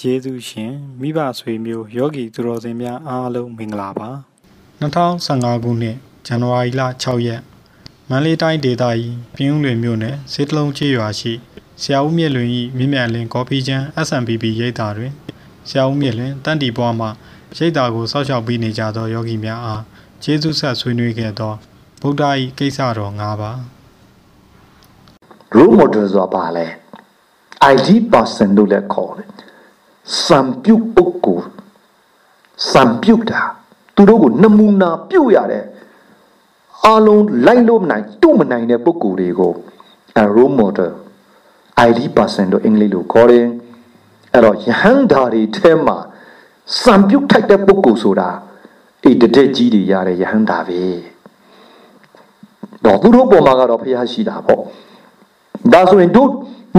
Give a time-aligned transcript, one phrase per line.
[0.00, 4.10] ယေရှုရှင်မိဘဆွေမျိုးယောဂီသူတော်စင်များအားလုံးမင်္ဂလာပါ
[4.80, 7.40] 2015ခုနှစ်ဇန်နဝါရီလ6ရက်
[8.08, 11.32] မန္တလေးတိုင်းဒေသကြီးပြင်းဦးလွင်မြို့နယ်စေတလုံးချေရွာရှိ
[11.82, 15.12] ဆရာဦးမြင့်လွင်၏မြင့်မြတ်လင်းကော်ဖီချမ်း SMBB ရိပ်သာတွင်
[15.68, 17.06] ဆရာဦးမြင့်လွင်တန်တီပွားမှ
[17.56, 19.82] ရိပ်သာကိုစောက်ရှောက်ပြီးနေကြသောယောဂီများအား
[20.22, 21.54] ကျေးဇူးဆက်ဆွေးနွေးခဲ့သော
[22.00, 22.22] ဗုဒ္ဓ၏
[22.58, 23.58] ကိစ္စတော်၅ပါး
[25.54, 26.66] role model ဆိုတာပါလဲ
[27.74, 29.28] ID person လို့လည်းခေါ်တယ်
[30.24, 31.46] စံပြုတ်ပုဂ္ဂိုလ်
[32.72, 33.40] စံပြုတ်တာ
[33.94, 35.64] သူတို့ကိုနမူနာပြုတ်ရတဲ့
[36.84, 39.52] အားလုံးလိုက်လို့မနိုင်တို့မနိုင်တဲ့ပုဂ္ဂိုလ်တွေကို
[40.22, 40.92] a role model
[41.88, 43.46] ID person လို့အင်္ဂလိပ်လိုခေါ်တယ်
[44.32, 45.96] အဲ့တော့ယဟန်ဓာတွေထဲမှာ
[46.82, 48.28] စံပြုတ်ထိုက်တဲ့ပုဂ္ဂိုလ်ဆိုတာ
[49.04, 50.80] အေးတတဲ့ကြီးတွေရတဲ့ယဟန်ဓာပဲ
[52.84, 54.62] တော့သူတို့ပုံမှာကတော့ဖះရှိတာပေါ့
[55.72, 56.30] ဒါဆိုရင်တို့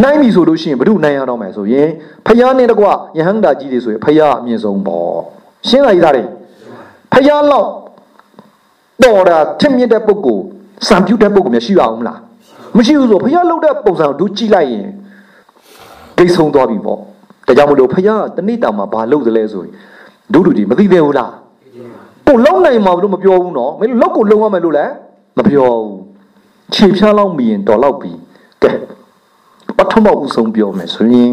[0.02, 1.90] နိုင်ပြီဆိုလို့ရှိရင်ဘု து နိုင်ရတော့မယ်ဆိုရင်
[2.26, 2.92] ဖះနဲ့တကွယ
[3.28, 5.14] ဟန်ဓာကြီးတွေဆိုရင်ဖះအမြင့်ဆုံးပေါ့
[5.68, 6.24] ရှင်းလားဤသားတွေ
[7.14, 7.70] ဖះလောက်
[9.04, 10.44] တော်တာထင်မြင့်တဲ့ပုဂ္ဂိုလ်
[10.88, 12.20] စံပြုတ်တဲ့ပုဂ္ဂိုလ်မရှိပါဘူးမလား
[12.78, 14.88] မရှိဘူးဆိုဖះလှုပ်တဲ့ပုံစံကိုတို့ကြည့်လိုက်ရင်
[16.18, 16.98] ဒိတ်ဆုံးသွားပြီပေါ့
[17.48, 19.74] ဒါကြောင့်မလို့ဖះတနေ့တာမှာဘာလုပ်သလဲဆိုရင်
[20.34, 21.32] တို့လူကြီးမသိသေးဘူးလား
[22.28, 24.92] ကိုလုံနိုင်မှာလို့မပြောဘူးနော်မင်းလောက်ကိုလုံရမယ်လို့လည်း
[25.38, 25.98] မပြောဘူး
[26.74, 28.12] ခြေဖြားလောက်မြင်တော်လောက်ပြီ
[28.64, 28.70] ကဲ
[29.78, 31.32] ပထမဦးဆုံးပြောမယ်ဆိုရင်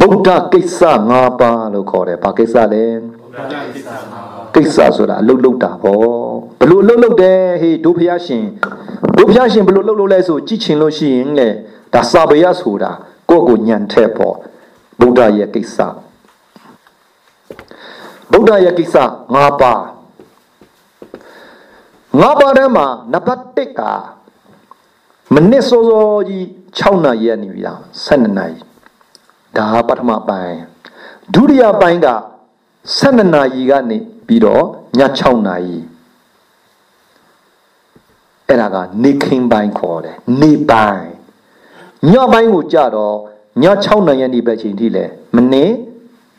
[0.00, 2.84] ဗုဒ္ဓကိစ္စ၅ပါးလို့ခေါ်တယ်ဘာကိစ္စလဲ
[4.54, 5.98] ကိစ္စဆိုတာအလုတ်လုတ်တာပေါ့
[6.60, 8.44] ဘလို့အလုတ်လုတ်တယ်ဟေးဒုဖျားရှင်
[9.16, 11.48] ဒုဖျားရှင်ဘလို့လုတ်လုတ်လဲဆိုကြည့်ချင်လို့ရှိရင်လေ
[11.94, 12.90] ဒါစာပေရဆိုတာ
[13.30, 14.36] ကိုယ့်ကိုညံထက်ပေါ့
[15.00, 15.76] ဗုဒ္ဓရဲ့ကိစ္စ
[18.32, 18.96] ဗုဒ္ဓရဲ့ကိစ္စ
[19.34, 19.82] ၅ပါး
[22.20, 23.80] ငါးပါးထဲမှာနံပါတ်1က
[25.34, 26.46] မနစ်စောစောကြီး
[26.76, 28.58] 6နာရီရနေပြီလား12နာရီ
[29.56, 30.58] ဒါပထမပိုင်း
[31.34, 32.08] ဒုတိယပိုင်းက
[33.00, 34.64] 12နာရီကနေပြီးတော့
[34.98, 35.78] ည6နာရီ
[38.46, 41.08] အဲ့ဒါကနေခင်းပိုင်းခေါ်တယ်နေပိုင်း
[42.12, 43.16] ညပိုင်းကိုကြတော့
[43.62, 45.04] ည6နာရီနေပဲချိန်ထိလဲ
[45.36, 45.70] မနေ့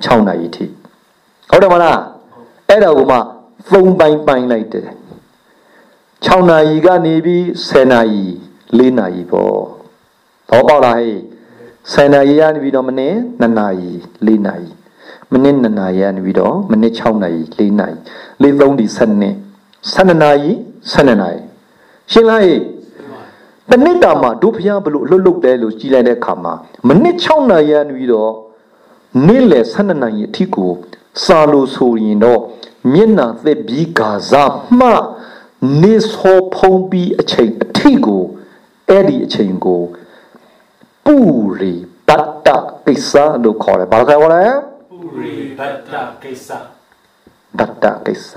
[0.06, 0.66] 6နာရီထိ
[1.50, 2.00] ဟုတ်တယ်မလား
[2.70, 3.18] အဲ့ဒါကိုမှ
[3.70, 4.88] 3ပိုင်းပိုင်းလိုက်တယ်
[6.26, 8.24] 6နာရီကနေပြီး10နာရီ
[8.78, 9.79] 4နာရီပေါ့
[10.50, 11.18] ဘောပေါက်လားဟဲ့
[11.94, 13.92] 10နာရီကနေပြီးတော့မနေ့2နာရီ
[14.26, 14.70] 4နာရီ
[15.34, 17.98] မနေ့2နာရီကနေပြီးတော့မနေ့6နာရီ4နာရီ
[18.42, 19.36] 4 3ဒီ7နှစ်
[19.94, 20.52] 12နာရီ
[20.92, 21.42] 12နာရီ
[22.12, 22.60] ရှင်းလားဟဲ့
[23.70, 26.54] တနစ်တာမှာဒုဖျားဘလို့လှုပ်လှုပ်တယ်လို့ကြည်လိုက်တဲ့အခါမှာ
[26.88, 28.32] မနေ့6နာရီကနေပြီးတော့
[29.28, 30.72] နေ့လယ်12နာရီအထိကို
[31.24, 32.42] စာလို့ဆိုရင်တော့
[32.94, 34.34] မျက်နာသက်ပြီးဂါဇ
[34.80, 34.90] မှ
[35.82, 38.24] နေစောဖုံးပြီးအချိန်အထိကို
[38.90, 39.82] အဲ့ဒီအချိန်ကို
[41.12, 41.20] ပူ
[41.60, 41.74] ရီ
[42.08, 42.48] ဘတ်တ
[42.86, 43.12] ကိစ္စ
[43.44, 44.44] လို့ခေါ်တယ်ဘာလို့ခေါ်လဲ
[44.90, 45.94] ပူရီဘတ်တ
[46.24, 46.50] ကိစ္စ
[47.58, 48.32] ဘတ်တကိစ္စ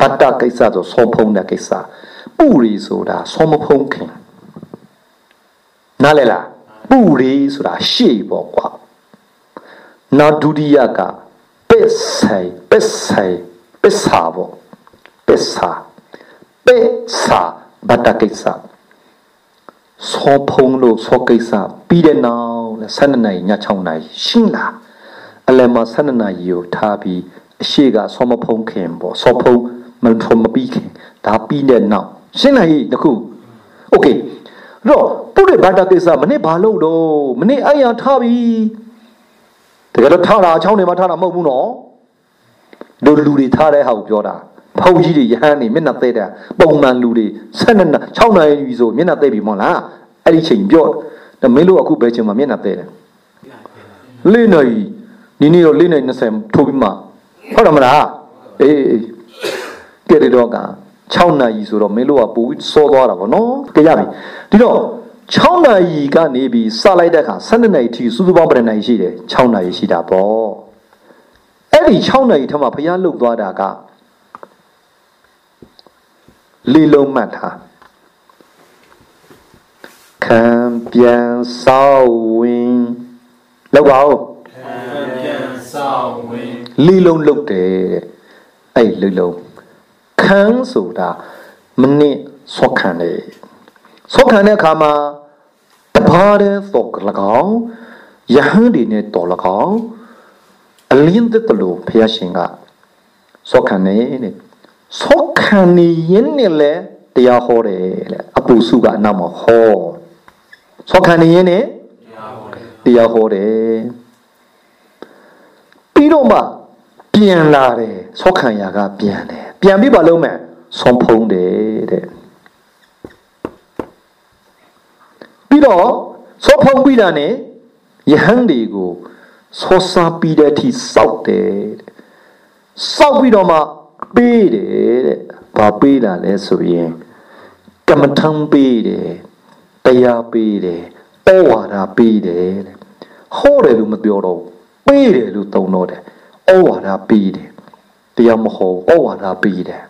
[0.00, 1.70] ဘတ်တကိစ္စဆိုစောဖုံးတဲ့ကိစ္စ
[2.38, 4.10] ပူရီဆိုတာစောမဖုံးခင်
[6.02, 6.46] နားလဲလား
[6.90, 8.68] ပူရီဆိုတာရှေ့ပေါ့ကွာ
[10.18, 11.00] နောက်ဒုတိယက
[11.70, 13.36] ပစ္ဆိုင်ပစ္ဆိုင်
[13.82, 14.52] ပစ္စာပေါ့
[15.26, 15.70] ပစ္စာ
[16.66, 16.78] ပေ
[17.20, 17.40] စာ
[17.88, 18.44] ဘတ်တကိစ္စ
[20.09, 21.51] စောဖုံးလို့စောကိစ္စ
[21.87, 24.73] ပြီးတဲ့နောက်လဲ12နာရီည6နာရီရှင်းလား
[25.49, 27.21] အလယ်မှာ12နာရီကိုထားပြီး
[27.63, 29.61] အရှိကစောမဖုံးခင်ပေါ့စောဖုံး
[30.03, 30.87] မထုံမပြီးခင်
[31.25, 32.07] ဒါပြီးတဲ့နောက်
[32.39, 33.11] ရှင်းလားဟိတခု
[33.91, 34.07] โอเค
[34.87, 35.03] တော့
[35.35, 37.03] ပုရိဘတ်တကိစ္စမနေ့ဘာလို့တော့
[37.39, 38.35] မနေ့အဲ့ရထားပြီ
[39.93, 41.67] တကယ်တော့ထားတာအချောင်းတွေမှာထားတာမဟုတ်ဘူးနော်
[43.05, 44.35] တို့လူတွေထားတဲ့ဟာကိုပြောတာ
[44.80, 46.24] ဖုန်ကြီးတွေရဟန်းနေမျက်နှာသေးတာ
[46.60, 47.26] ပုံမှန်လူတွေ
[47.58, 49.78] 7နှစ်6နိုင်ပြီဆိုမျက်နှာသေးပြီမဟုတ်လား
[50.24, 50.90] အဲ့ဒီချိန်ပြော့
[51.42, 52.88] ဒါမင်းတို့အခုဘယ်ချိန်မှာမျက်နှာသေးတယ်
[54.32, 54.72] လေးနိုင်
[55.40, 56.88] ဒီနေ့တော့လေးနိုင်20ထိုးပြီးမှ
[57.54, 58.06] ဟုတ်တယ်မလား
[58.62, 58.76] အေး
[60.10, 60.58] ကဲတော့က
[61.14, 64.04] 6နာရီဆိုတော့မင်းတို့ကပိုပြီးစောသွားတာဗောနော်ကြရပြီ
[64.50, 64.78] ဒီတော့
[65.34, 70.48] 6နာရီကနေပြီးစလိုက်တဲ့အခါ12နာရီထိစူးစူးပေါင်းပြန်နိုင်ရှိတယ်6နာရီရှိတာပေါ့
[71.72, 73.62] အဲ့ဒီ6နာရီထက်မှဘုရားလှုပ်သွားတာက
[76.72, 77.56] လေးလုံးမှတ်ထား
[80.24, 80.44] ခံ
[80.92, 81.30] ပြန်
[81.62, 82.78] ဆောက်ဝင်
[83.74, 84.18] လောက်ပါဦး
[84.50, 84.74] ခံ
[85.18, 86.52] ပြန်ဆောက်ဝင်
[86.86, 87.76] လေးလုံးလုတ်တယ်
[88.76, 89.36] အဲ့လေးလုံး
[90.22, 90.42] ခံ
[90.72, 91.08] ဆိုတာ
[91.80, 92.18] မနစ်
[92.56, 93.20] ဆော့ခံတယ်
[94.14, 94.92] ဆော့ခံတဲ့အခါမှာ
[95.94, 96.96] တပါးတဲ့သောက၎
[97.40, 97.56] င်း
[98.34, 99.28] ယဟန်ဒီနဲ့တော်၎
[99.64, 99.78] င်း
[100.92, 102.40] အလင်းတဲ့လို့ဘုရားရှင်က
[103.50, 104.34] ဆော့ခံနေတဲ့
[105.00, 106.72] ဆောက်ခံနေရင်နဲ့လဲ
[107.14, 107.82] တရားဟောတယ်
[108.12, 109.70] လေအပူစုကအနောက်မှာဟော
[110.90, 111.64] ဆောက်ခံနေရင်နဲ့
[112.84, 113.76] တရားဟောတယ်
[115.94, 116.38] ပြီးတော့မှ
[117.14, 120.36] ပြန်လာတယ်ဆောက်ခံရကပြန်တယ်ပြန်ပြီးပါလုံးမဲ့
[120.80, 122.06] ဆုံးဖုံးတယ်တဲ့
[125.48, 125.86] ပြီးတော့
[126.44, 127.32] ဆောဖုံးပြီးတာနဲ့
[128.12, 128.90] ယဟန်တွေကို
[129.60, 131.50] ဆောစားပြီးတဲ့အထိစောက်တယ်
[131.80, 131.92] တဲ့
[132.94, 133.58] စောက်ပြီးတော့မှ
[134.14, 135.20] ပေးတယ်တဲ့
[135.56, 136.90] ဘာပေးတာလဲဆိုရင်
[137.88, 139.10] ကမ္မထံပေးတယ်
[139.84, 140.82] တရားပေးတယ်
[141.26, 142.76] ဩဝါဒပေးတယ်တဲ့
[143.36, 144.40] ဟောတယ်လို့မပြောတော့
[144.86, 146.00] ပေးတယ်လို့သုံးတော့တယ်
[146.50, 147.48] ဩဝါဒပေးတယ်
[148.16, 149.82] တရားမဟောဩဝါဒပေးတယ်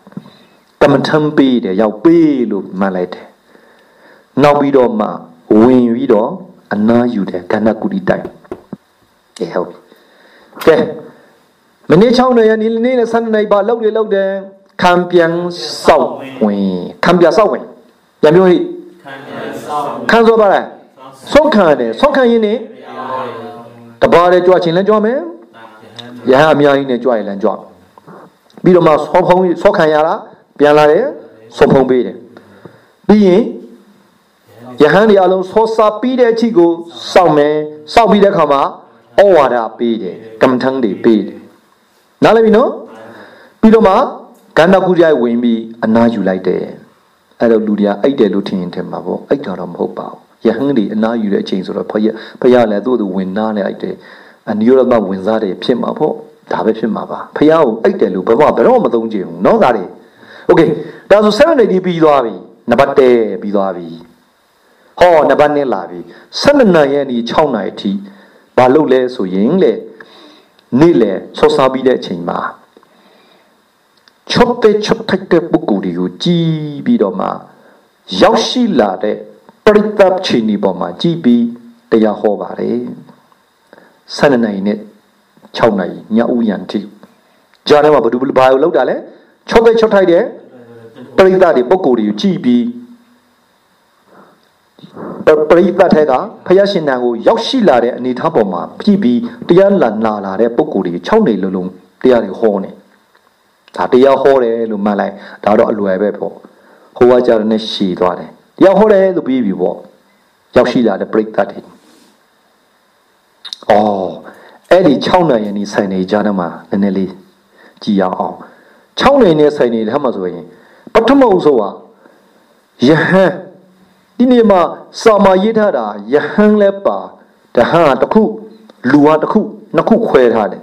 [0.83, 3.27] ကမ္မထံပေးတယ်ရောက်ပေးလို့မှတ်လိုက်တယ်
[4.43, 5.07] နောက်ပြီးတော့မှ
[5.61, 6.31] ဝင်ပြီးတော့
[6.73, 8.25] အနာယူတယ်ကဏ္ဍကုတိတိုင်
[9.39, 9.79] ကဲဟုတ်ပြီ
[10.67, 10.77] ကဲ
[11.91, 14.31] မနေ့6နှစ်ရက်နေ့နေ့နဲ့7နှစ်ပါလောက်တယ်လောက်တယ်
[14.83, 15.33] ခံပြန်
[15.85, 16.09] စောက်
[16.45, 17.65] ဝင်ခံပြန်စောက်ဝင်
[18.21, 18.57] ပြန်ပြောဟိ
[19.05, 20.67] ခံပြန်ဆောင်ခံစောပါလား
[21.33, 22.55] စောက်ခံတယ်စောက်ခံရင်နေ
[24.03, 25.19] တပါးလေကြွချင်လဲကြွမယ်
[26.31, 27.51] ယဟန်အများကြီးနဲ့ကြွရင်လည်းကြွ
[28.63, 30.15] ပြီးတော့မှစောဖုံးစောက်ခံရတာ
[30.59, 31.05] ပြန်လာတယ်
[31.57, 32.17] စောဖုံးပေးတယ်
[33.09, 33.43] ပြီးရင်
[34.83, 36.71] ယဟန်ဒီအလုံးစောစာပြီးတဲ့အချိန်ကို
[37.13, 37.55] စောက်မယ်
[37.95, 38.63] စောက်ပြီးတဲ့အခါမှာ
[39.19, 41.39] ဩဝါဒပေးတယ်ကမ္မထံတွေပေးတယ်
[42.26, 42.72] နားလည်ပြီနော်
[43.62, 43.94] ပြီးတော့မှ
[44.58, 46.64] ကန္တကုရိုက်ဝင်ပြီးအနာယူလိုက်တယ်
[47.40, 52.08] အဲ့တော့လူတွေကအိတ်တယ်လို့ထင်ရင်ထင်မှာပေါ့အိတ်တာတော့မဟုတ်ပါဘူးယဟန်တွေအနာယူတဲ့အချိန်ဆိုတော့ဖယ
[52.42, 53.96] ဖယလည်းသူ့သူဝင်နာနဲ့အိတ်တယ်
[54.50, 56.14] အနိရောဓမဝင်စားတယ်ဖြစ်မှာပေါ့
[56.52, 59.86] ဒါပဲဖြစ်မှာပါဖះကိုအိတ်တယ်လို့ဘယ်တော့ဘယ်တော့မသုံးကြဘူးเนาะဒါတွေ
[60.48, 60.62] โอเค
[61.10, 62.36] ဒါဆို780ပြီးသွားပြီ
[62.70, 63.88] နံပါတ်1ပြီးသွားပြီ
[65.00, 66.00] ဟောနံပါတ်2လာပြီ
[66.42, 67.92] 12နာရီရဲ့ဒီ6နာရီအထိ
[68.58, 69.74] ဘာလုပ်လဲဆိုရင်လေ
[70.81, 72.39] နေ့လေဆောစားပြီးတဲ့အချိန်မှာ
[74.31, 76.49] ချပ်တဲ့ချပ်ထိုက်တဲ့ပုဂ္ဂိုလ်တွေကိုကြည်
[76.87, 77.29] ပြီးတော့မှ
[78.21, 79.17] ရောက်ရှိလာတဲ့
[79.65, 81.45] ပရိသတ်ချင်းဒီပေါ်မှာကြည်ပြီး
[81.91, 82.81] တရားဟောပါတယ်
[84.17, 84.79] 12နာရီနဲ့
[85.57, 86.81] 6နာရီညဦးရန်ထိ
[87.69, 88.97] ကြားထဲမှာဘယ်သူဘာလို့လောက်တာလဲ
[89.49, 90.25] ချော့တဲ့ချော့ထိုက်တဲ့
[91.17, 92.63] ပရိသတ်တွေပုဂ္ဂိုလ်တွေကိုကြည်ပြီး
[95.49, 96.13] ပရိသတ်ထဲက
[96.47, 101.71] ဖယားရှင်တန်ကိုရောက်ရှိလာတဲ့အနေထားပေါ်မှာကြည်ပြီးတရားလာနာလာတဲ့ပုဂ္ဂိုလ်တွေ6နေလုံးလုံး
[102.03, 102.71] တရားတွေဟောနေ
[103.77, 105.15] ဒါတရားဟောတယ်လို့မှတ်လိုက်
[105.45, 106.35] ဒါတော့အလွယ်ပဲပေါ့
[106.97, 109.77] ဟိုကကြတဲ့နဲ့ရှည်သွားတယ်တရားဟောတယ်လို့ပြီးပြီပေါ့
[110.57, 111.61] ရောက်ရှိလာတဲ့ပရိသတ်တွေ
[113.71, 114.11] အော်
[114.71, 117.13] အဲ့ဒီ6နိုင်ရနေဆိုင်နေကြတော့မှနည်းနည်းလေး
[117.83, 118.37] ကြည်ရအောင်
[119.01, 120.45] 6နိုင်နေဆိုင်နေတဲ့မှာဆိုရင်
[120.95, 121.65] ပထမအဆုံးက
[122.89, 123.33] ယဟန်
[124.19, 124.61] ဒီနေ့မှာ
[125.03, 126.99] စာမရေးထားတာယဟန်လည်းပါ
[127.57, 128.23] တဟန်တစ်ခု
[128.91, 129.41] လူဟာတစ်ခု
[129.77, 130.63] နှစ်ခုခွဲထားတယ်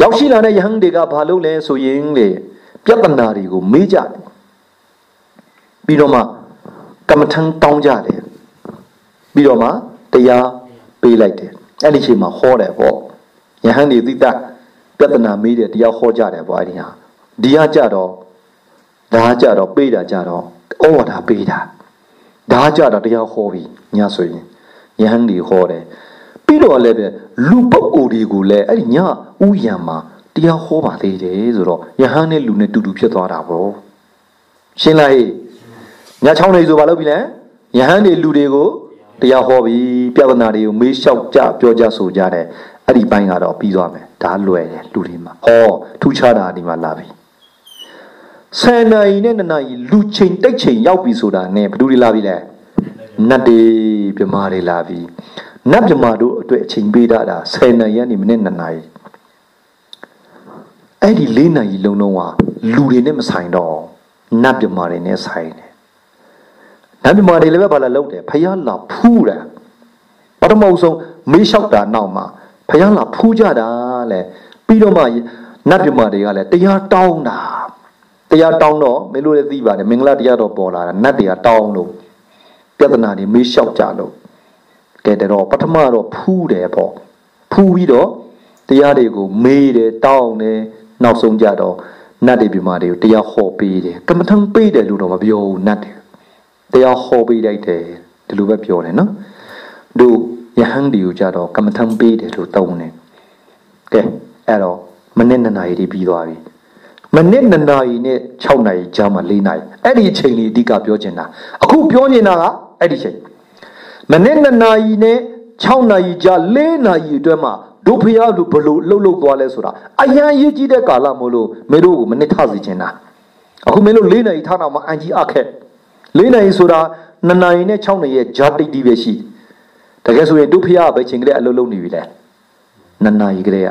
[0.00, 2.28] ရောက်ရှိလာတဲ့ယဟန်တွေကဘာလုပ်လဲဆိုရင်လေ
[2.84, 4.08] ပြဿနာတွေကိုမေးကြတယ်
[5.86, 6.20] ပြီးတော့မှ
[7.08, 8.20] ကမ္မထံတောင်းကြတယ်
[9.34, 9.68] ပြီးတော့မှ
[10.12, 10.46] တရား
[11.02, 11.50] ပေးလိုက်တယ်
[11.84, 12.96] အဲ့ဒီချိန်မှာဟောတယ်ပေါ့
[13.66, 14.30] ယဟန်တွေသိတာ
[14.98, 16.88] ပြဿနာမေးတယ်တရားဟောကြတယ်ပေါ့အဲ့ဒီဟာ
[17.42, 18.10] ဒီဟာကြတော့
[19.14, 20.44] ဒါကြတော့ပေးတာကြတော့
[20.82, 21.58] ဩဝါဒပေးတာ
[22.52, 23.62] ဒါကြတော့တရားဟောပြီ
[23.96, 24.44] ညဆိုရင်
[25.00, 25.84] ယဟန်တွေဟောတယ်
[26.46, 27.06] ပြီးတော့လည်းပဲ
[27.48, 28.96] လူပုဂ္ဂိုလ်တွေကိုလည်းအဲ့ဒီည
[29.46, 29.98] ဥယံမှာ
[30.34, 33.70] တရားဟောပါသေးတယ်ဆိုတော့ယဟန်နဲ့လူနဲ့တူတူဖြစ်သွားတာပေါ့
[34.80, 35.28] ရှင်းလားဟေ့
[36.24, 37.18] ညချောင်းနေဆိုဘာလုပ်ပြီလဲ
[37.78, 38.68] ယဟန်တွေလူတွေကို
[39.20, 39.76] တရားဟောပြီ
[40.16, 42.46] ပြဿနာတွေကိုမေးလျှောက်ကြပြောကြဆိုကြတယ်
[42.86, 45.68] အဲ့ဒီဘိုင်းကတော့ပြီးသွားမယ်ဒါလွယ်တယ်လူတွေမှာဟော
[46.00, 47.06] ထူးခြားတာဒီမှာလာပြီ
[48.58, 52.36] ဆယ်နာရီနဲ့နှစ်နာရီလူချိန်တိတ်ချိန်ရောက်ပြီဆိုတာနဲ့ဘယ်သူတွေလာပြီလဲ
[53.28, 53.60] နတ်တွေ
[54.16, 55.00] ပြမာတွေလာပြီ
[55.70, 58.82] နတ်ပြမာတို့အတွက်အချိန်ပေးတာဒါဆယ်နာရီကနေမိနစ်နှစ်နာရီ
[61.02, 62.20] အဲ့ဒီ၄နာရီလုံးလုံးက
[62.74, 63.76] လူတွေနဲ့မဆိုင်တော့
[64.42, 65.70] နတ်ပြမာတွေနဲ့ဆိုင်တယ်
[67.04, 69.38] နတ်ပြမာတွေလည်းပဲဘာလာလုပ်တယ်ဖယားလာဖူးတာ
[70.40, 70.96] ပထမဆုံး
[71.30, 72.24] မေးလျှောက်တာနောက်မှာ
[72.70, 73.68] ဖယားလာဖူးကြတာ
[74.12, 74.20] လေ
[74.66, 75.02] ပြီးတော့မှ
[75.68, 77.38] နတ်ပြမာတွေကလည်းတရားတောင်းတာ
[78.30, 81.90] တရားတောင်းတော့မင်းတို့လည်းသိပါတယ်မင်္ဂလာတရားတော်ပေါ်လာတာနတ်တွေကတောင်းလို့
[82.78, 84.12] ပြဿနာတွေမေးလျှောက်ကြလို့
[85.06, 86.92] ကဲတော့ပထမတော့ဖူးတယ်ပေါ့
[87.52, 88.08] ဖူးပြီးတော့
[88.68, 90.58] တရားတွေကိုမေးတယ်တောင်းတယ်
[91.02, 91.76] နောက်ဆုံးကြတော့
[92.26, 95.92] နတ်တွေပြမာတွေကိုတရားဟောပေးတယ်ကမ္မထံပေးတယ်လို့တော့မပြောဘူးနတ်တွေ
[96.72, 97.82] တရားဟောပေးလိုက်တယ်
[98.28, 99.10] ဒီလိုပဲပြောတယ်နော်
[100.00, 100.16] တို့
[100.60, 102.92] ယဟန်ဒီကိုကြတော့ကမ္မထံပေးတယ်လို့သုံးတယ်
[103.92, 104.02] ကဲ
[104.48, 104.78] အဲ့တော့
[105.18, 106.36] မနစ်နှစ်နာရီပြီးသွားပြီ
[107.16, 111.24] မနစ်2နာရီနဲ့6နာရီကြားမှာ4နာရီအဲ့ဒီအချိန်လေးအဓိကပြောချင်တာ
[111.62, 112.42] အခုပြောနေတာက
[112.80, 113.16] အဲ့ဒီချိန်
[114.12, 115.18] မနစ်2နာရီနဲ့
[115.64, 117.52] 6နာရီကြား4နာရီအတွင်းမှာ
[117.86, 119.70] ဒုဖျားလူဘလို့လှုပ်လှုပ်သွားလဲဆိုတာ
[120.02, 122.88] အရန်ရေးကြီးတဲ့ကာလမို့လို့မင်းတို့ကိုမနစ်ထစီချင်တာ
[123.68, 125.46] အခုမင်းတို့4နာရီထားတော့မှအန်ကြီးအခက်
[126.18, 126.80] 4နာရီဆိုတာ
[127.28, 129.14] 2နာရီနဲ့6နာရီရဲ့ဂျာတိတ်တီးပဲရှိ
[130.04, 132.02] တကယ်ဆိုရင်ဒုဖျားပဲချိန်ကလေးအလုပ်လုပ်နေပြီလဲ
[133.04, 133.70] 2နာရီကလေးက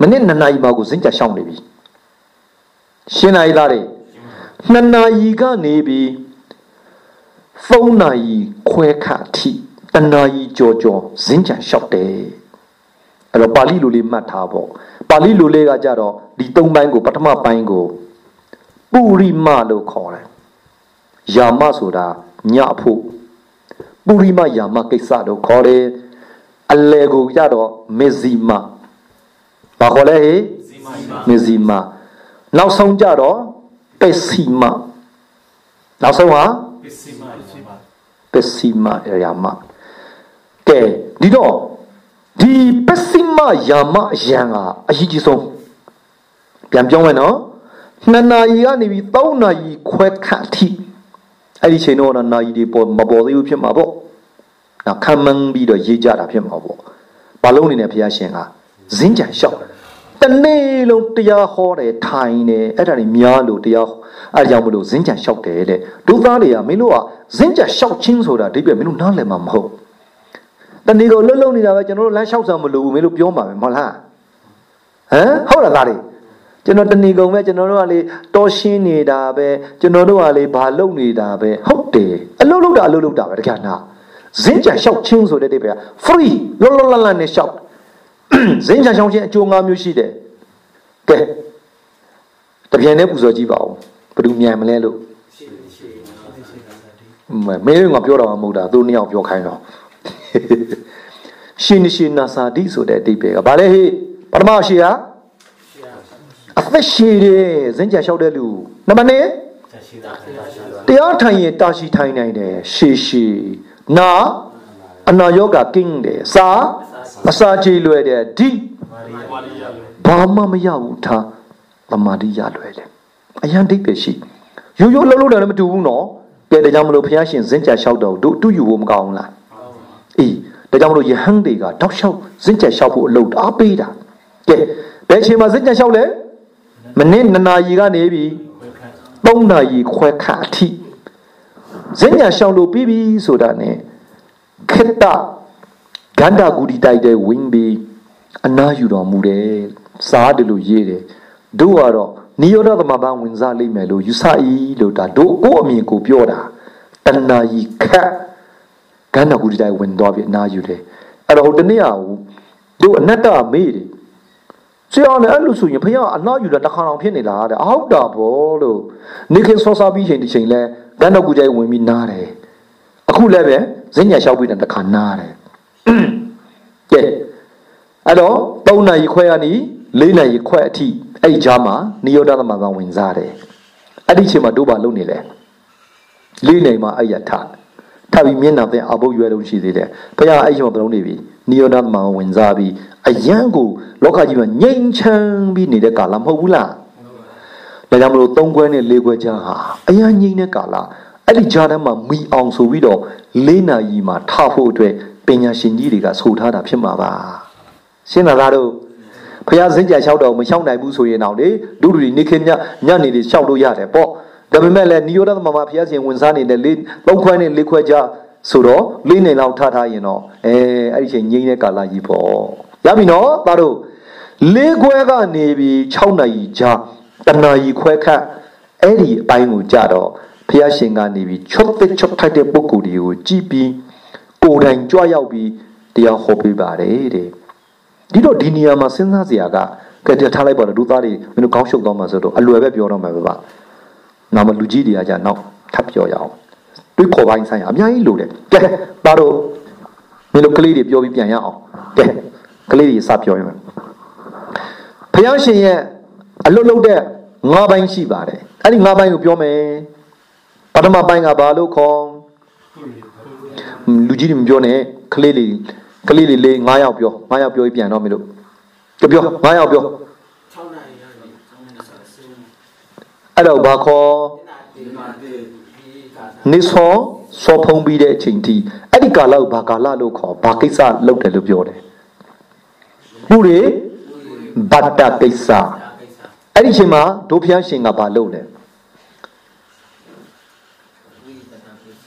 [0.00, 1.56] မနစ်2နာရီပါကိုဇင်းကြရှောင်းနေပြီ
[3.12, 3.80] ရှင်းနာရီသားတွေ
[4.72, 6.08] 2နာရီကနေပြီး
[7.68, 8.36] 3နာရီ
[8.70, 9.50] ခွဲခါထိ
[9.94, 12.16] တနာရီကြော်ကြော်ဇင်းကြလျှောက်တယ်
[13.32, 14.68] အဲ့တော့ပါဠိလိုလေးမှတ်ထားပေါ့
[15.10, 17.84] ပါဠိလိုလေးကကြတော့ဒီ၃ပိုင်းကိုပထမပိုင်းကို
[18.92, 20.26] ပုရိမလို့ခေါ်တယ်
[21.34, 22.06] ယာမဆိုတာ
[22.54, 23.00] ညဖို့
[24.06, 25.84] ပုရိမယာမကိစ္စလို့ခေါ်တယ်
[26.72, 27.68] အလေကိုကြတော့
[27.98, 28.50] မေဇီမ
[29.80, 30.40] ဘာခေါ်လဲဟေ့
[31.28, 31.70] မေဇီမ
[32.58, 33.38] နောက်ဆုံးကြတော့
[34.00, 34.62] ပက်စီမ
[36.02, 36.42] နောက်ဆုံးဟာ
[36.82, 37.68] ပစ္စည်းမပစ္စည်းမ
[38.32, 38.86] ပက်စီမ
[39.22, 39.44] ယာမ
[40.68, 40.80] ကဲ
[41.20, 41.54] ဒီတော့
[42.40, 42.52] ဒီ
[42.86, 44.56] ပက်စီမယာမအရန်က
[44.90, 45.42] အရေးကြီးဆုံး
[46.70, 47.36] ပြန်ပြောမယ်နော်
[48.10, 50.68] နှစ်နာရီကနေပြီး၃နာရီခွဲခန့်အထိ
[51.62, 53.90] အဲ့ဒီချိန်တော့နာရီတွေပေါ်မပေါ်သေးဘူးဖြစ်မှာပေါ့
[54.86, 56.78] နော်ခံမှန်းပြီးတော့ရေးကြတာဖြစ်မှာပေါ့
[57.42, 58.38] ဘာလုံးနေနဲ့ဘုရားရှင်က
[58.96, 59.58] ဇင်းကြံလျှောက်
[60.24, 63.90] တနေ့လုံးတရားဟောတယ်ထိုင်တယ်အဲ့ဒါတွေများလို့တရား
[64.34, 66.96] အဲ့ဒါကြောင့်မလို့ဇင်းကြံလျှောက်တယ်တဲ့ဒုသားတွေကမင်းတို့က
[67.36, 69.68] ဇင်းကြံလျှောက်ချင်းဆိုတာအဓိပ္ပာယ်မင်းတို့နားလည်မှာမဟုတ်
[70.86, 73.92] တနေ့ကိုလှုပ်လှုပ်နေတာပဲကျွန်တော်တို့လမ်းလျှောက်ဆောင်မလို့ဘူးမင်းတို့ပြောမှာပဲမဟုတ်လား
[75.12, 75.96] ဟမ်ဟုတ်လားသားတွေ
[76.64, 77.98] ကျွန်တော်တဏီကုံပဲကျွန်တော်တို့ကလေ
[78.34, 79.48] တော်ရှင်းနေတာပဲ
[79.80, 83.74] ကျွန်တော်တို့ကလေဘာလုပ်နေတာပဲဟုတ်တယ်အလုပ်လုပ်တာအလုပ်လုပ်တာပဲတကယ်နာ
[84.42, 87.54] ဇင်းကြံလျှောက်ချင်းဆိုတဲ့တိပ္ပယ် free လောလောလတ်လတ်နဲ့လျှောက်
[88.66, 90.10] ဇင်းကြံလျှောက်ချင်းအကျိုး၅မျိုးရှိတယ်
[91.08, 91.18] ကဲ
[92.70, 93.70] တပြန်နဲ့ပူဇော်ကြည့်ပါဦး
[94.14, 94.96] ဘယ်သူမြန်မလဲလို့
[97.46, 99.58] မမင်းကပြောတာမှမဟုတ်တာသူနှစ်ယောက်ပြောခိုင်းတော့
[101.64, 103.88] ရှင်ရှင်နာစာတိဆိုတဲ့အတိပ္ပယ်ကဘာလဲဟေ့
[104.32, 104.90] ပထမရှိဟာ
[106.58, 108.46] အသက်ရှည်တယ်ဇင်းကြံလျှောက်တဲ့လူ
[108.88, 113.36] နံပါတ်1ချက်ရှိတာချက်ရှိတာတရားထိုင်ရင်တာရှိထိုင်နိုင်တယ်ရှည်ရှည်
[113.98, 114.10] နာ
[115.10, 116.48] အနာယောဂကင်းတယ်စာ
[117.30, 118.48] အစာချေလွယ်တယ်ဒီ
[118.92, 119.68] မာရီယာမာရီယာ
[120.06, 121.24] ဘာမှမရဘူးထား
[121.90, 122.88] သမာဓိရလွယ်တယ်
[123.44, 124.12] အယံဒိတ်ပဲရှိ
[124.80, 126.04] ရိုးရိုးလှုပ်လှုပ်တယ်လည်းမတူဘူးနော်
[126.50, 129.30] ကဲဒါကြောင့်မလို့ဘုရားရှင်ဇင်းကြလျှောက်တော့တို့တူယူဖို့မကောင်းဘူးလား
[130.18, 130.34] အေး
[130.70, 133.88] ဒါကြောင့်မလို့ယဟန်တွေကတောက်လျှောက်ဇင်းကြလျှောက်ဖို့အလုပ်အားပေးတာ
[134.48, 134.56] ကဲ
[135.08, 136.04] ဘယ်အချိန်မှာဇင်းကြလျှောက်လဲ
[136.98, 138.24] မနေ့နှစ်နာရီကနေပြီ
[138.60, 140.68] ဝေခန့်၃နာရီခွဲခန့်အထိ
[142.00, 143.70] ဇင်းညာရှောင်းလို့ပြီးပြီဆိုတာ ਨੇ
[144.70, 145.04] ခေတ္တ
[146.18, 147.74] ဂန္ဓာဂူဒီတိုက်တဲ့ဝင်းပြီး
[148.46, 149.54] အနာယူတော်မူတယ်
[150.08, 151.02] စားတယ်လို့ရေးတယ်
[151.60, 154.24] တို့ကတော့နိရောဓသမဘာဝင်စားလိမ့်မယ်လို့ယူဆ၏
[154.80, 156.38] လို့ဒါတို့ကိုယ့်အမြင်ကိုပြောတာ
[157.04, 158.10] တဏှာကြီးခတ်
[159.14, 160.80] ဂန္ဓာဂူဒီတိုက်ဝင်သွားပြီအနာယူတယ်
[161.26, 161.86] အဲ့တော့ဟိုတနေ့က
[162.82, 163.86] တို့အနတ္တမေးတယ်
[164.92, 168.80] ဆရာလည်းအဲ့လိုဆိုရင်ဖခင်အနာယူတာတစ်ခါတောင်ဖြစ်နေလားတဲ့အောက်တာဗောလို့
[169.34, 170.60] နေခင်ဆောစားပြီးချိန်ဒီချိန်လဲ
[171.00, 172.28] ဂန္ဓကူကြိုင်ဝင်ပြီးနားတယ်
[173.10, 173.56] အခုလည်းပဲ
[173.94, 175.32] ဇင်းညာလျှောက်ပြီးတဲ့တစ်ခါနားတယ်
[176.92, 177.02] ကဲ
[178.06, 178.36] အဲ့တော့
[178.66, 179.52] ၃နာရီခွဲကနေ
[180.00, 180.86] ၄နာရီခွဲအထိ
[181.22, 181.74] အဲ့ဒီကြားမှာ
[182.04, 183.32] နိယောဒသမဘာဝင်စားတယ်
[184.08, 185.18] အဲ့ဒီချိန်မှာတို့ဘာလုပ်နေလဲ
[186.46, 187.30] လေးနေမှာအဲ့ရထ
[188.12, 191.14] ထပ်ပြီးမျက်နှာသင်အဘုတ်ရွယ်လို့ရှိသေးတယ်ဘုရားအဲ့ချိန်မှာဘယ်လုံးနေပြီ
[191.50, 192.72] နိယောဒသမဘာဝင်စားပြီး
[193.08, 193.68] အယံကို
[194.04, 196.70] လောကကြီးမှာငြိမ်ချမ်းပြီးနေတဲ့ကာလမဟုတ်ဘူးလား
[197.90, 199.54] ဒါကြောင့်မလို့သုံးခွဲနဲ့လေးခွဲကြားဟာ
[199.88, 200.74] အယံငြိမ်တဲ့ကာလ
[201.26, 203.00] အဲ့ဒီကြားထဲမှာမိအောင်ဆိုပြီးတော့
[203.46, 204.92] လေးနာရီမှာထဖို့အတွက်
[205.26, 207.12] ပညာရှင်ကြီးတွေကဆိုထားတာဖြစ်မှာပါ
[208.10, 208.70] ရှင်းလားသားတို့
[209.48, 211.48] ဖះစင်ကြလျှောက်တော့မလျှောက်နိုင်ဘူးဆိုရင်တော့လေ
[211.82, 212.50] ဒုဒူဒီနေခင်ည
[212.86, 214.08] ညနေတွေလျှောက်လို့ရတယ်ပေါ့
[214.52, 218.06] ဒါပေမဲ့လည်းနိရောဓသမမဖះရှင်ဝင်စားနေတဲ့လေးသုံးခွဲနဲ့လေးခွဲကြား
[218.50, 220.54] ဆိုတော့လေးနေလောက်ထားထားရင်တော့အဲ
[220.94, 222.28] အဲ့ဒီချိန်ငြိမ်းတဲ့ကာလကြီးပေါ့
[222.86, 223.74] ရပြီနော်သားတို့
[224.54, 226.70] လေးခွဲကနေပြီး6နာရီကြာ
[227.26, 228.22] တနာရီခွဲခန့်
[228.82, 230.08] အဲ့ဒီအပိုင်းကိုကြတော့
[230.48, 233.70] ဖះရှင်ကနေပြီးချွတ်တဲ့ချွတ်ထိုက်တဲ့ပုဂ္ဂိုလ်တွေကိုကြည်ပြီး
[234.44, 235.48] ကိုယ်တိုင်ကြွရောက်ပြီး
[235.96, 237.28] တရားဟောပေးပါတယ်တဲ့
[238.12, 239.58] ဒီတော့ဒီနေရာမှာစဉ်းစားစရာက
[240.06, 243.34] ကဲတထားလိုက်ပါတော့ဒုသားတွေမင်းတို့ကောင်းရှုပ်သွားမှာဆိုတော့အလွယ်ပဲပြောတော့မှာပဲပါ။
[244.34, 245.40] နောက်မှလူကြီးတွေကじゃနောက်
[245.74, 246.30] ထပ်ပြောရအောင်။
[246.96, 248.60] တွေးခေါ်ပိုင်းဆိုင်ရာအများကြီးလိုတယ်။ကဲ
[249.04, 249.34] ပါတော့
[250.32, 251.58] မင်းတို့ကလေးတွေပြောပြီးပြန်ရအောင်။
[251.98, 252.04] ကဲ
[252.70, 253.46] ကလေးတွေစပြောရင်
[255.12, 255.78] ဖယားရှင်ရဲ့
[256.46, 257.00] အလွတ်လွတ်တဲ့
[257.52, 259.60] ငါးပိုင်းရှိပါတယ်။အဲ့ဒီငါးပိုင်းကိုပြောမယ်။
[260.74, 261.98] ပထမပိုင်းကဘာလို့ခေါ်
[264.08, 264.78] လူကြီးတွေမပြောနဲ့
[265.14, 265.54] ကလေးလေး
[266.08, 268.22] ကလေးလေးလေး9ယောက်ပြော9ယောက်ပြောပြီးပြန်တော့မလို့
[269.00, 272.36] ကြပြော9ယောက်ပြော6နိုင်ရတယ်6နိုင်ဆက်စင်း
[273.36, 274.08] အဲ့တော့ဘာခေါ်
[274.76, 275.32] ဒီမှာဒီ
[275.76, 276.92] ဒီကသာနေဆော
[277.44, 278.54] စောဖုံးပြီးတဲ့အချိန်ထိ
[278.90, 281.78] အဲ့ဒီကာလကိုဘာကာလလို့ခေါ်ဘာကိစ္စလုပ်တယ်လို့ပြောတယ်
[283.30, 283.58] မှုတွေ
[284.72, 285.48] ဘတ္တကိစ္စ
[286.00, 286.18] ကိစ္စ
[286.54, 288.42] အဲ့ဒီအချိန်မှာဒုဖျားရှင်ကဘာလုပ်လဲ
[291.24, 292.06] ဝိပဿနာကိစ္စ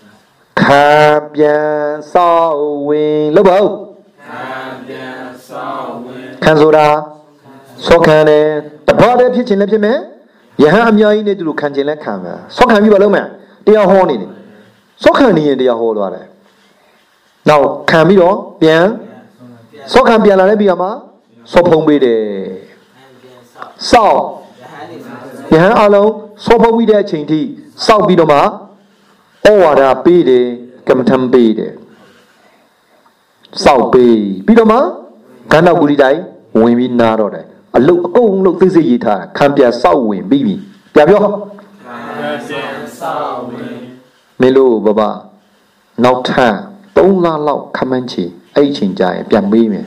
[0.68, 0.86] ခံ
[1.34, 1.68] ပြန်
[2.14, 3.72] စောက်ဝင်လုပ်ပါဦး
[4.28, 4.44] ခံ
[4.88, 8.46] ပြန်ဆောင်ဝင်ခံဆိုတာခဆောခံတယ်
[8.88, 9.98] တပါးတည်းဖြစ်ခြင်းလည်းဖြစ်မယ်
[10.64, 13.28] ယဟန်အများကြီးနဲ့သူတို့ခံခြင်းလည်းခံမယ်ဆောခံပြီးပါလုံးမယ်
[13.66, 14.32] တရားဟောနေတယ်
[15.04, 16.26] ဆောခံနေရင်တရားဟောသွားတယ်
[17.50, 18.84] နောက်ခံပြီးတော့ပြန်
[19.94, 20.90] ဆောခံပြန်လာတဲ့ပြီးတော့မှ
[21.52, 22.22] ဆောဖုံးပေးတယ်
[23.24, 24.18] ပြန်ဆောက်စောက်
[24.62, 26.12] ရဟန်းနေဆောက်ယဟန်အလုံး
[26.46, 27.40] ဆောဖုံးပြီးတဲ့အချိန်ထိ
[27.86, 28.40] စောက်ပြီးတော့မှ
[29.48, 30.46] ဩဝါဒပေးတယ်
[30.88, 31.74] ကမ္မထံပေးတယ်
[33.64, 34.80] စောက်ပေးပြီးတော့မှ
[35.52, 36.22] ခန္ဓာကုရီတိုင်း
[36.62, 40.56] ဝင်ပြီးနားတော့တယ်အလုတ်အကုန်လုံးသိစိတ်ရေးထားတာခံပြစောက်ဝင်ပြီးပြီ
[40.94, 41.22] ပြပြော
[42.48, 43.78] ပြန်ဆောက်ဝင်
[44.42, 45.02] မင်းတို့ဘဘ
[46.04, 46.56] နောက်ထပ်
[46.96, 48.24] 3လလောက်ခမန်းချီ
[48.56, 49.86] အဲ့ဒီအချိန်ကြာရင်ပြန်ပေးမယ်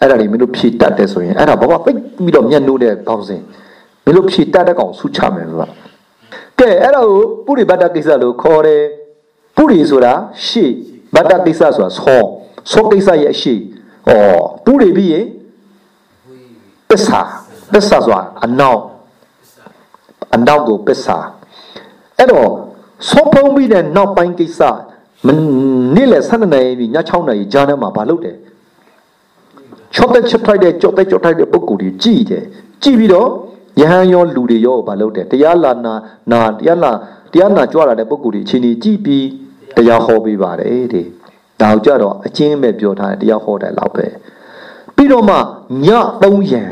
[0.00, 3.42] အဲ့ဒါတွေမင်းတို့ဖြည့်တတ်တယ်ဆိုရင်အဲ့ဒါဘဘပိတ်ပြီးတော့မျက်နှိုးတဲ့ကောင်းစင်
[4.04, 5.62] မင်းတို့ဖြည့်တတ်တဲ့ကောင်ဆုချမယ်ဘဘ
[6.60, 8.82] ကဲအဲ့ဒါကိုပုရိဘတ္တကိစ္စလို့ခေါ်တယ်
[9.56, 10.12] ပုရိဆိုတာ
[10.46, 10.70] ရှေ့
[11.14, 12.22] ဘတ္တကိစ္စဆိုတာဆော
[12.72, 14.12] ဆောကိစ္စရဲ့အရှေ့ဩ
[14.64, 15.26] ပုရိပြီးရင်
[16.88, 17.20] ပစ္စာ
[17.72, 18.80] ပစ္စာဆိုတာအနောက်
[20.34, 21.16] အနောက်ကိုပစ္စာ
[22.18, 22.48] အဲ့တော့
[23.10, 24.60] ဆောဖုံးပြီးတဲ့နောက်ပိုင်းကိစ္စ
[25.26, 25.28] မ
[25.94, 28.36] နေ့လေ7နှစ်ပြီးည6နှစ်ဂျာနဲ့မှာမလုပ်တယ်
[29.94, 32.44] ချော့တဲ့ချော့ထိုက်တဲ့ကြော့တဲ့ကြော့ထိုက်တဲ့ပုံကိုယ်ကြီးကြည်တယ်
[32.82, 33.28] ကြည်ပြီးတော့
[33.80, 35.94] ယဟန်ရောလူတွေရောမလုပ်တယ်တရားလာနာ
[36.30, 36.90] နာတရားနာ
[37.32, 39.26] တရားနာကြွလာတဲ့ပုံကိုယ်ကြီးအချင်းကြီးကြည်ပြီး
[39.76, 41.06] တရားဟောပေးပါတယ်တဲ့
[41.60, 44.06] ဒါကြတော့အချင်းပဲပြောထားတယ်တရားဟောတယ်လောက်ပဲ
[44.96, 45.36] ပြီးတော့မှ
[45.86, 45.88] ည
[46.22, 46.62] 3ရံ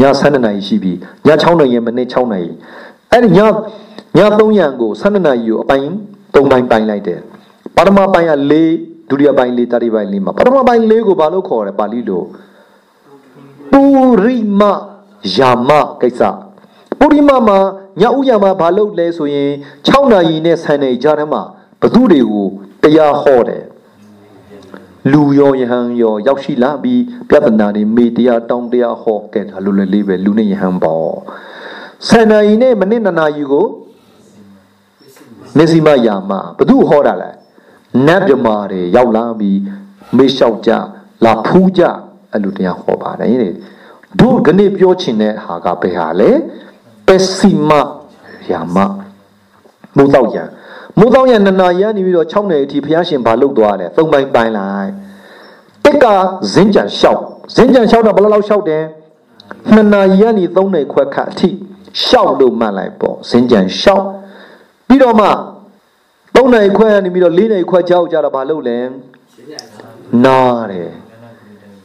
[0.00, 0.92] ည7နှစ်ရှိပြီ
[1.26, 2.46] ည6နှစ်ရံမနေ့6နှစ်
[3.12, 3.40] အဲ့ဒီည
[4.16, 5.88] ည3ရံကို12နာရီကိုအပိုင်း
[6.34, 7.20] 3ပိုင်းပိုင်းလိုက်တယ်
[7.76, 8.32] ပထမပိုင်းက
[8.72, 12.22] 4ဒုတိယပိုင်း4တတိယပိုင်း4မှာပထမပိုင်း4ကိုဘာလို့ခေါ်ရလဲပါဠိလို
[13.72, 13.82] ပု
[14.22, 14.62] ရိမ
[15.36, 16.20] ယာမကိစ္စ
[16.98, 17.58] ပုရိမမှာ
[18.00, 19.50] ညဥယာမဘာလို့လဲဆိုရင်
[19.86, 21.42] 6နာရီနဲ့10နာရီကြားထဲမှာ
[21.80, 22.48] ဘသူတွေကို
[22.82, 23.64] တရားဟောတယ်
[25.12, 31.10] လူရောယဟန်ရောရောက်ရှိလာပြီးပြဿနာတွေမေတရားတောင်းတရားဟောခဲ့တာလိုလေလေးပဲလူနဲ့ယဟန်ပေါ့
[32.08, 33.66] ဆယ်နာရီနဲ့မိနစ်နှစ်နာရီကို
[35.56, 37.30] မေစီမယာမဘသူဟောတာလဲ
[38.06, 39.58] နတ်မြမာတွေရောက်လာပြီး
[40.16, 40.72] မေလျှောက်ကြ
[41.24, 41.82] လာဖူးကြ
[42.32, 43.52] အဲ့လိုတရားဟောပါတယ်
[44.18, 46.30] တဲ့တို့ခဏပြောချင်တဲ့ဟာကဘယ်ဟာလဲ
[47.06, 47.70] ပက်စီမ
[48.50, 48.76] ယာမ
[49.96, 50.44] မိုးတော့ရံ
[50.98, 54.90] မိုးတော့ရံနှစ်နာရီကနေပြီးတော့6နာရီအထိဘုရားရှင်ဘာလုပ်သွားတယ်သုံးပိုင်းပိုင်းလိုက်
[55.84, 56.06] တက်က
[56.52, 57.20] ဇင်းကြံလျှောက်
[57.54, 58.84] ဇင်းကြံလျှောက်တော့ဘယ်လောက်လျှောက်တယ်
[59.74, 61.48] နှစ်နာရီကနေ3နာရီခွဲခန့်အထိ
[62.02, 64.04] လျှောက်လို့မှတ်လိုက်ပေါ့ဇင်းကြံလျှောက်
[64.88, 65.28] ပြီးတော့မှ
[66.34, 68.78] 3နာရီခွဲကနေပြီးတော့4နာရီခွဲကြောက်ကြတော့ဘာလုပ်လဲ
[70.24, 70.90] နားတယ်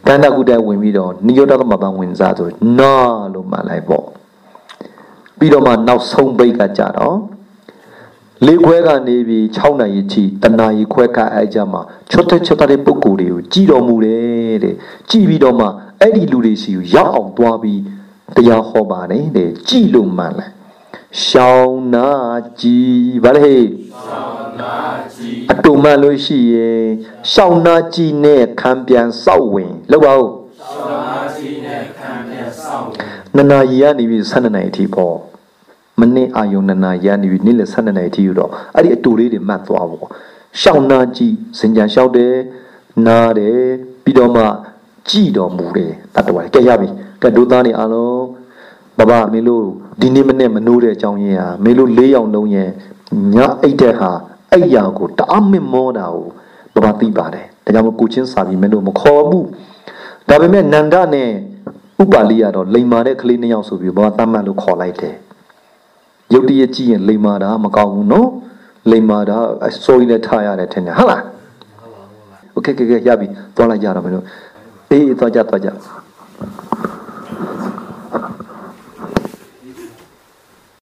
[0.07, 4.05] ကန္တကုတဲဝင်ပြီးတော့နိယောတကမပန်ဝင်စားဆိုနားလို့မှတ်လိုက်ပေါ့
[5.37, 7.17] ပြီးတော့မှနောက်ဆုံးဘိတ်ကကြတော့
[8.45, 14.75] လေးခွဲကနေပြီး6နာရီချီတနာရီခွဲကအဲ့ကြမှာချွတ်တဲ့ချွတ်တဲ့ပုံကိုယ်တွေကိုကြည်တော်မူတယ်တဲ့
[15.09, 15.67] ကြည်ပြီးတော့မှ
[16.01, 17.81] အဲ့ဒီလူတွေစီကိုရောက်အောင်သွားပြီး
[18.35, 20.45] တရားဟောပါတယ်တဲ့ကြည်လို့မှန်လဲ
[21.23, 22.09] ရှောင်းနာ
[22.61, 23.63] ကြည်ဗါလေဟေ့
[25.51, 26.83] အတူမှန်လို့ရှိရင်
[27.31, 30.29] ရှောင်းနာကြည်နဲ့ခံပြန်စောက်ဝင်လောက်ပါဦး
[33.37, 35.15] နနာရီကနေပြီး12နာရီအထိပေါ့
[35.99, 40.05] မနေ့အာယုံနနာရီကနေပြီးနေ့လယ်12နာရီအထိယူတော့အဲ့ဒီအတူလေးတွေမှတ်သွားပေါ့
[40.61, 42.35] ရှောင်းနာကြည်စင်ကြံလျှောက်တယ်
[43.07, 43.59] နားတယ်
[44.03, 44.43] ပြီးတော့မှ
[45.09, 46.87] ကြည်တော်မူတယ်တတ်တော်ကဲရပြီ
[47.21, 48.23] ကဲဒုသားနေအားလုံး
[48.97, 49.63] ဘဘမင်းတို့
[49.99, 52.69] ဒီနေ့မနေ့မနိုးတဲ့အကြောင်းရင်းဟာမင်းတို့၄ယောက်လုံးရဲ့
[53.34, 54.10] ညအိတ်တဲ့ဟာ
[54.52, 56.26] အဲ့ရာကိုတအားမင်မောတာကို
[56.74, 59.46] ဘဘသိပါတယ်ဒါကြောင့်မကိုချင်းစာပြီးမင်းတို့မခေါ်ဘူး
[60.28, 61.28] ဒါပေမဲ့နန္ဒနဲ့
[62.02, 65.14] ဥပါလိကတော့လိမ္မာတဲ့ကလေးနှစ်ယောက်ဆိုပြီးဘဘတတ်မှတ်လို့ခေါ်လိုက်တယ်
[66.32, 68.28] ရုတ်တရက်ကြည့်ရင်လိမ္မာတာမကောင်းဘူးနော်
[68.90, 71.22] လိမ္မာတာအစိုးရနဲ့ထားရတယ်ထင်တယ်ဟုတ်လား
[72.52, 74.24] โอเคကဲကဲရပြီသွားလိုက်ကြတော့မလို့
[74.90, 75.68] အေးအေးသွားကြသွားကြ